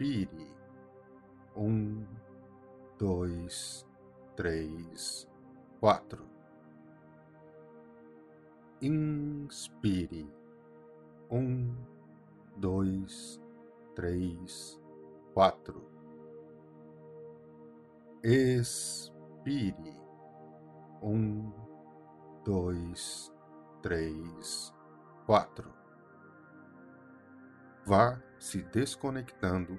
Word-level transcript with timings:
Respire. 0.00 0.46
Um, 1.54 2.06
dois, 2.98 3.86
três, 4.34 5.28
quatro. 5.78 6.26
Inspire. 8.80 10.26
Um, 11.30 11.76
dois, 12.56 13.38
três, 13.94 14.80
quatro. 15.34 15.84
Expire. 18.22 20.00
Um, 21.02 21.52
dois, 22.42 23.30
três, 23.82 24.74
quatro. 25.26 25.70
Vá 27.84 28.18
se 28.38 28.62
desconectando 28.62 29.78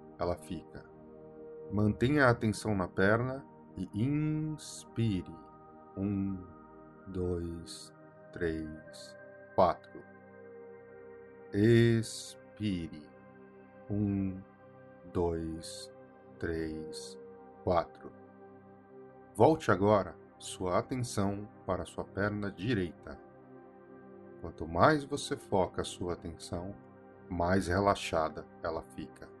ela 0.21 0.35
fica. 0.35 0.85
Mantenha 1.71 2.25
a 2.25 2.29
atenção 2.29 2.75
na 2.75 2.87
perna 2.87 3.43
e 3.75 3.89
inspire. 3.93 5.35
Um, 5.97 6.37
dois, 7.07 7.91
três, 8.31 9.17
quatro. 9.55 9.99
Expire. 11.51 13.09
Um, 13.89 14.39
dois, 15.11 15.91
três, 16.37 17.17
quatro. 17.63 18.11
Volte 19.35 19.71
agora 19.71 20.15
sua 20.37 20.77
atenção 20.77 21.47
para 21.65 21.85
sua 21.85 22.03
perna 22.03 22.51
direita. 22.51 23.19
Quanto 24.39 24.67
mais 24.67 25.03
você 25.03 25.35
foca 25.35 25.83
sua 25.83 26.13
atenção, 26.13 26.75
mais 27.27 27.67
relaxada 27.67 28.45
ela 28.61 28.83
fica. 28.95 29.40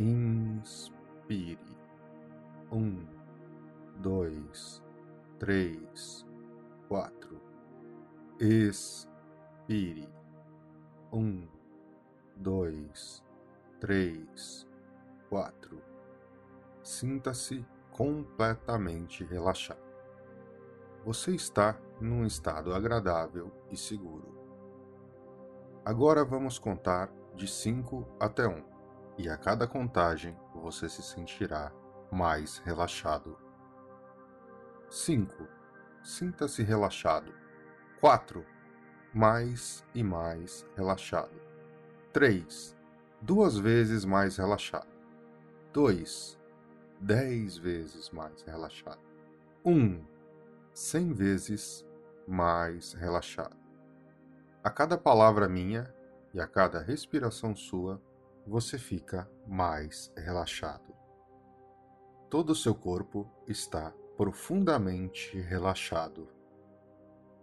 Inspire. 0.00 1.58
Um, 2.72 3.06
dois, 3.98 4.82
três, 5.38 6.26
quatro. 6.88 7.38
Expire. 8.40 10.08
Um, 11.12 11.46
dois, 12.34 13.22
três, 13.78 14.66
quatro. 15.28 15.82
Sinta-se 16.82 17.62
completamente 17.92 19.22
relaxado. 19.22 19.84
Você 21.04 21.34
está 21.34 21.78
num 22.00 22.24
estado 22.24 22.72
agradável 22.72 23.52
e 23.70 23.76
seguro. 23.76 24.34
Agora 25.84 26.24
vamos 26.24 26.58
contar 26.58 27.12
de 27.34 27.46
5 27.46 28.06
até 28.18 28.48
1, 28.48 28.50
um, 28.50 28.79
e 29.20 29.28
a 29.28 29.36
cada 29.36 29.66
contagem 29.66 30.34
você 30.54 30.88
se 30.88 31.02
sentirá 31.02 31.70
mais 32.10 32.56
relaxado. 32.64 33.36
5. 34.88 35.46
Sinta-se 36.02 36.62
relaxado. 36.62 37.30
4. 38.00 38.42
Mais 39.12 39.84
e 39.94 40.02
mais 40.02 40.66
relaxado. 40.74 41.34
3. 42.14 42.74
Duas 43.20 43.58
vezes 43.58 44.06
mais 44.06 44.38
relaxado. 44.38 44.88
2. 45.74 46.38
Dez 46.98 47.58
vezes 47.58 48.08
mais 48.08 48.40
relaxado. 48.40 49.02
1. 49.62 49.70
Um, 49.70 50.04
cem 50.72 51.12
vezes 51.12 51.86
mais 52.26 52.94
relaxado. 52.94 53.56
A 54.64 54.70
cada 54.70 54.96
palavra 54.96 55.46
minha 55.46 55.94
e 56.32 56.40
a 56.40 56.46
cada 56.46 56.80
respiração 56.80 57.54
sua, 57.54 58.00
você 58.46 58.78
fica 58.78 59.30
mais 59.46 60.12
relaxado. 60.16 60.94
Todo 62.28 62.50
o 62.50 62.54
seu 62.54 62.74
corpo 62.74 63.30
está 63.46 63.92
profundamente 64.16 65.38
relaxado. 65.40 66.28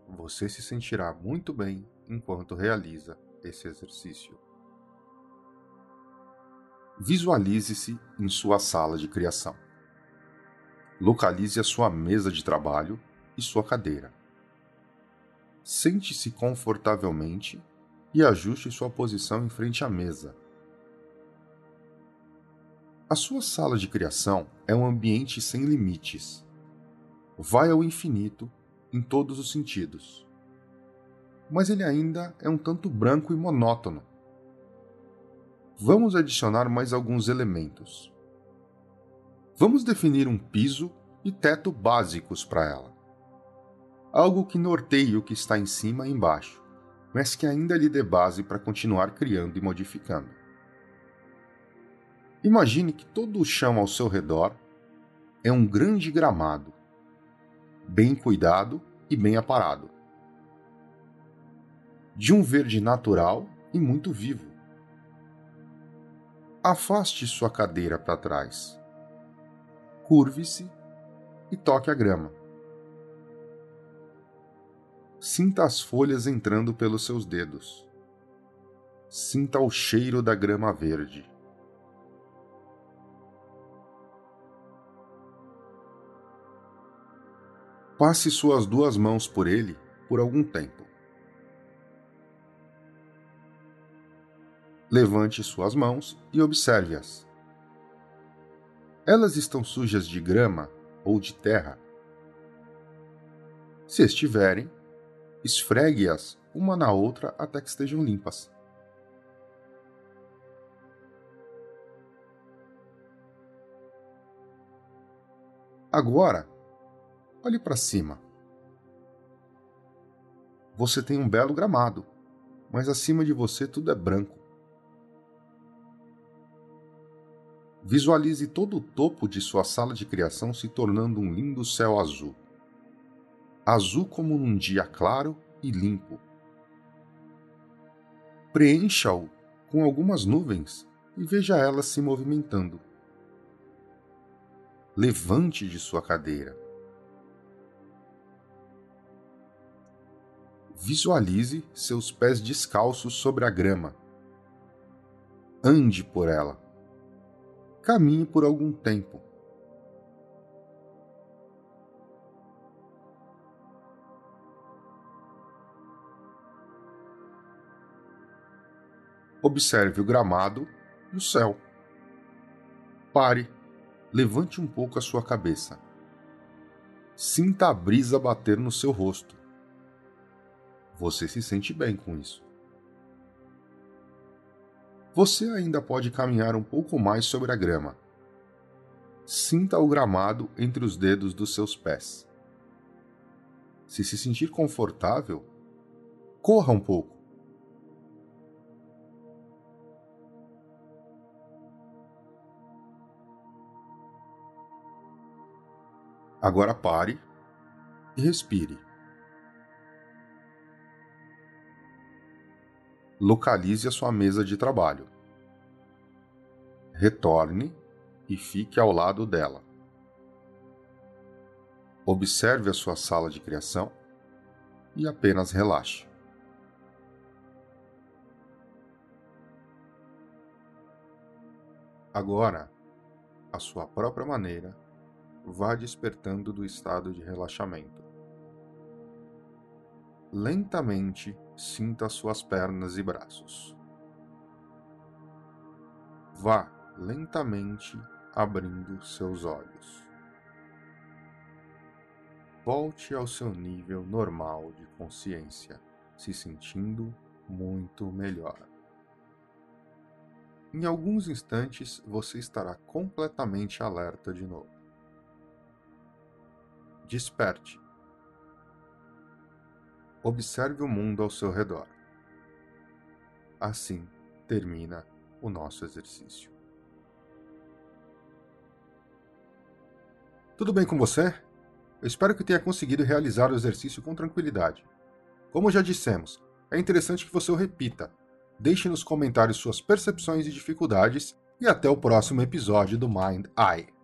Você 0.07 0.47
se 0.47 0.61
sentirá 0.61 1.13
muito 1.13 1.53
bem 1.53 1.85
enquanto 2.07 2.55
realiza 2.55 3.17
esse 3.43 3.67
exercício. 3.67 4.37
Visualize-se 6.99 7.99
em 8.19 8.29
sua 8.29 8.59
sala 8.59 8.97
de 8.97 9.07
criação. 9.07 9.55
Localize 10.99 11.59
a 11.59 11.63
sua 11.63 11.89
mesa 11.89 12.31
de 12.31 12.43
trabalho 12.43 12.99
e 13.37 13.41
sua 13.41 13.63
cadeira. 13.63 14.11
Sente-se 15.63 16.31
confortavelmente 16.31 17.61
e 18.13 18.23
ajuste 18.23 18.71
sua 18.71 18.89
posição 18.89 19.45
em 19.45 19.49
frente 19.49 19.83
à 19.83 19.89
mesa. 19.89 20.35
A 23.09 23.15
sua 23.15 23.41
sala 23.41 23.77
de 23.77 23.87
criação 23.87 24.47
é 24.67 24.75
um 24.75 24.85
ambiente 24.85 25.39
sem 25.39 25.63
limites. 25.63 26.45
Vai 27.37 27.71
ao 27.71 27.81
infinito 27.81 28.51
em 28.91 29.01
todos 29.01 29.39
os 29.39 29.49
sentidos. 29.49 30.27
Mas 31.49 31.69
ele 31.69 31.85
ainda 31.85 32.35
é 32.41 32.49
um 32.49 32.57
tanto 32.57 32.89
branco 32.89 33.31
e 33.31 33.37
monótono. 33.37 34.03
Vamos 35.79 36.17
adicionar 36.17 36.67
mais 36.67 36.91
alguns 36.91 37.29
elementos. 37.29 38.13
Vamos 39.55 39.85
definir 39.85 40.27
um 40.27 40.37
piso 40.37 40.91
e 41.23 41.31
teto 41.31 41.71
básicos 41.71 42.43
para 42.43 42.65
ela. 42.65 42.93
Algo 44.11 44.45
que 44.45 44.57
norteie 44.57 45.15
o 45.15 45.21
que 45.21 45.31
está 45.31 45.57
em 45.57 45.65
cima 45.65 46.09
e 46.09 46.11
embaixo, 46.11 46.61
mas 47.13 47.37
que 47.37 47.47
ainda 47.47 47.77
lhe 47.77 47.87
dê 47.87 48.03
base 48.03 48.43
para 48.43 48.59
continuar 48.59 49.11
criando 49.11 49.57
e 49.57 49.61
modificando. 49.61 50.36
Imagine 52.47 52.93
que 52.93 53.05
todo 53.05 53.41
o 53.41 53.43
chão 53.43 53.77
ao 53.77 53.85
seu 53.85 54.07
redor 54.07 54.55
é 55.43 55.51
um 55.51 55.67
grande 55.67 56.09
gramado, 56.09 56.71
bem 57.85 58.15
cuidado 58.15 58.81
e 59.09 59.17
bem 59.17 59.35
aparado. 59.35 59.89
De 62.15 62.33
um 62.33 62.41
verde 62.41 62.79
natural 62.79 63.45
e 63.73 63.79
muito 63.81 64.13
vivo. 64.13 64.49
Afaste 66.63 67.27
sua 67.27 67.49
cadeira 67.49 67.99
para 67.99 68.15
trás. 68.15 68.79
Curve-se 70.05 70.71
e 71.51 71.57
toque 71.57 71.91
a 71.91 71.93
grama. 71.93 72.31
Sinta 75.19 75.65
as 75.65 75.81
folhas 75.81 76.25
entrando 76.27 76.73
pelos 76.73 77.05
seus 77.05 77.25
dedos. 77.25 77.85
Sinta 79.09 79.59
o 79.59 79.69
cheiro 79.69 80.23
da 80.23 80.33
grama 80.33 80.71
verde. 80.71 81.29
Passe 87.97 88.29
suas 88.29 88.67
duas 88.67 88.95
mãos 88.95 89.27
por 89.27 89.47
ele 89.47 89.75
por 90.07 90.19
algum 90.19 90.43
tempo. 90.43 90.85
Levante 94.89 95.43
suas 95.43 95.73
mãos 95.73 96.15
e 96.31 96.39
observe-as. 96.39 97.27
Elas 99.03 99.35
estão 99.35 99.63
sujas 99.63 100.07
de 100.07 100.21
grama 100.21 100.69
ou 101.03 101.19
de 101.19 101.33
terra? 101.33 101.79
Se 103.87 104.03
estiverem, 104.03 104.69
esfregue-as 105.43 106.37
uma 106.53 106.77
na 106.77 106.91
outra 106.91 107.33
até 107.39 107.59
que 107.59 107.67
estejam 107.67 108.03
limpas. 108.03 108.51
Agora, 115.91 116.47
Olhe 117.43 117.59
para 117.59 117.75
cima. 117.75 118.19
Você 120.75 121.01
tem 121.01 121.17
um 121.17 121.29
belo 121.29 121.53
gramado, 121.53 122.05
mas 122.71 122.89
acima 122.89 123.23
de 123.23 123.31
você 123.31 123.67
tudo 123.67 123.91
é 123.91 123.95
branco. 123.95 124.37
Visualize 127.83 128.47
todo 128.47 128.77
o 128.77 128.81
topo 128.81 129.27
de 129.27 129.39
sua 129.39 129.63
sala 129.63 129.93
de 129.93 130.05
criação 130.05 130.53
se 130.53 130.67
tornando 130.67 131.19
um 131.19 131.31
lindo 131.31 131.63
céu 131.63 131.99
azul. 131.99 132.35
Azul 133.65 134.05
como 134.05 134.37
num 134.37 134.57
dia 134.57 134.85
claro 134.85 135.37
e 135.61 135.71
limpo. 135.71 136.19
Preencha-o 138.51 139.29
com 139.69 139.83
algumas 139.83 140.25
nuvens 140.25 140.87
e 141.15 141.23
veja 141.23 141.55
elas 141.55 141.85
se 141.85 142.01
movimentando. 142.01 142.79
Levante 144.95 145.67
de 145.67 145.79
sua 145.79 146.01
cadeira 146.01 146.66
Visualize 150.79 151.65
seus 151.73 152.11
pés 152.11 152.39
descalços 152.39 153.15
sobre 153.15 153.43
a 153.43 153.49
grama. 153.49 153.95
Ande 155.63 156.03
por 156.03 156.29
ela. 156.29 156.55
Caminhe 157.81 158.27
por 158.27 158.45
algum 158.45 158.71
tempo. 158.71 159.19
Observe 169.41 169.99
o 169.99 170.05
gramado 170.05 170.67
e 171.11 171.17
o 171.17 171.21
céu. 171.21 171.57
Pare, 173.11 173.49
levante 174.13 174.61
um 174.61 174.67
pouco 174.67 174.99
a 174.99 175.01
sua 175.01 175.23
cabeça. 175.23 175.79
Sinta 177.15 177.67
a 177.69 177.73
brisa 177.73 178.19
bater 178.19 178.59
no 178.59 178.71
seu 178.71 178.91
rosto. 178.91 179.46
Você 180.97 181.27
se 181.27 181.41
sente 181.41 181.73
bem 181.73 181.95
com 181.95 182.17
isso. 182.17 182.43
Você 185.13 185.45
ainda 185.49 185.81
pode 185.81 186.11
caminhar 186.11 186.55
um 186.55 186.63
pouco 186.63 186.97
mais 186.99 187.25
sobre 187.25 187.51
a 187.51 187.55
grama. 187.55 187.95
Sinta 189.25 189.77
o 189.77 189.87
gramado 189.87 190.49
entre 190.57 190.83
os 190.83 190.97
dedos 190.97 191.33
dos 191.33 191.53
seus 191.53 191.75
pés. 191.75 192.27
Se 193.87 194.03
se 194.03 194.17
sentir 194.17 194.49
confortável, 194.49 195.45
corra 196.41 196.73
um 196.73 196.79
pouco. 196.79 197.15
Agora 206.41 206.73
pare 206.73 207.19
e 208.15 208.21
respire. 208.21 208.86
Localize 213.19 213.87
a 213.87 213.91
sua 213.91 214.11
mesa 214.11 214.43
de 214.43 214.55
trabalho. 214.55 215.07
Retorne 216.93 217.75
e 218.29 218.37
fique 218.37 218.79
ao 218.79 218.91
lado 218.91 219.25
dela. 219.25 219.63
Observe 222.05 222.69
a 222.69 222.73
sua 222.73 222.95
sala 222.95 223.29
de 223.29 223.39
criação 223.39 223.91
e 224.95 225.07
apenas 225.07 225.51
relaxe. 225.51 226.07
Agora, 232.13 232.71
à 233.51 233.59
sua 233.59 233.85
própria 233.85 234.25
maneira, 234.25 234.75
vá 235.45 235.75
despertando 235.75 236.51
do 236.51 236.65
estado 236.65 237.13
de 237.13 237.21
relaxamento. 237.21 238.06
Lentamente 240.33 241.37
sinta 241.55 242.09
suas 242.09 242.43
pernas 242.43 242.97
e 242.97 243.03
braços. 243.03 243.73
Vá 246.33 246.69
lentamente 246.97 247.97
abrindo 248.35 249.01
seus 249.05 249.45
olhos. 249.45 250.05
Volte 252.65 253.15
ao 253.15 253.25
seu 253.25 253.53
nível 253.53 254.05
normal 254.05 254.73
de 254.73 254.85
consciência, 254.97 255.79
se 256.17 256.33
sentindo 256.33 257.15
muito 257.47 258.11
melhor. 258.11 258.67
Em 260.73 260.85
alguns 260.85 261.29
instantes 261.29 262.03
você 262.05 262.37
estará 262.37 262.75
completamente 262.75 263.81
alerta 263.81 264.33
de 264.33 264.45
novo. 264.45 264.69
Desperte. 267.07 267.86
Observe 270.27 270.83
o 270.83 270.89
mundo 270.89 271.23
ao 271.23 271.29
seu 271.29 271.49
redor. 271.49 271.87
Assim 273.57 274.05
termina 274.45 275.07
o 275.41 275.49
nosso 275.49 275.85
exercício. 275.85 276.51
Tudo 280.57 280.73
bem 280.73 280.85
com 280.85 280.97
você? 280.97 281.33
Eu 282.01 282.07
espero 282.09 282.35
que 282.35 282.43
tenha 282.43 282.59
conseguido 282.59 283.05
realizar 283.05 283.53
o 283.53 283.55
exercício 283.55 284.01
com 284.01 284.13
tranquilidade. 284.13 284.83
Como 285.49 285.71
já 285.71 285.81
dissemos, 285.81 286.43
é 286.69 286.77
interessante 286.77 287.25
que 287.25 287.31
você 287.31 287.49
o 287.49 287.55
repita. 287.55 288.11
Deixe 288.59 288.89
nos 288.89 289.05
comentários 289.05 289.55
suas 289.55 289.79
percepções 289.79 290.45
e 290.45 290.51
dificuldades 290.51 291.37
e 291.57 291.65
até 291.65 291.89
o 291.89 291.95
próximo 291.95 292.41
episódio 292.41 292.97
do 292.97 293.07
Mind 293.07 293.45
Eye. 293.57 293.96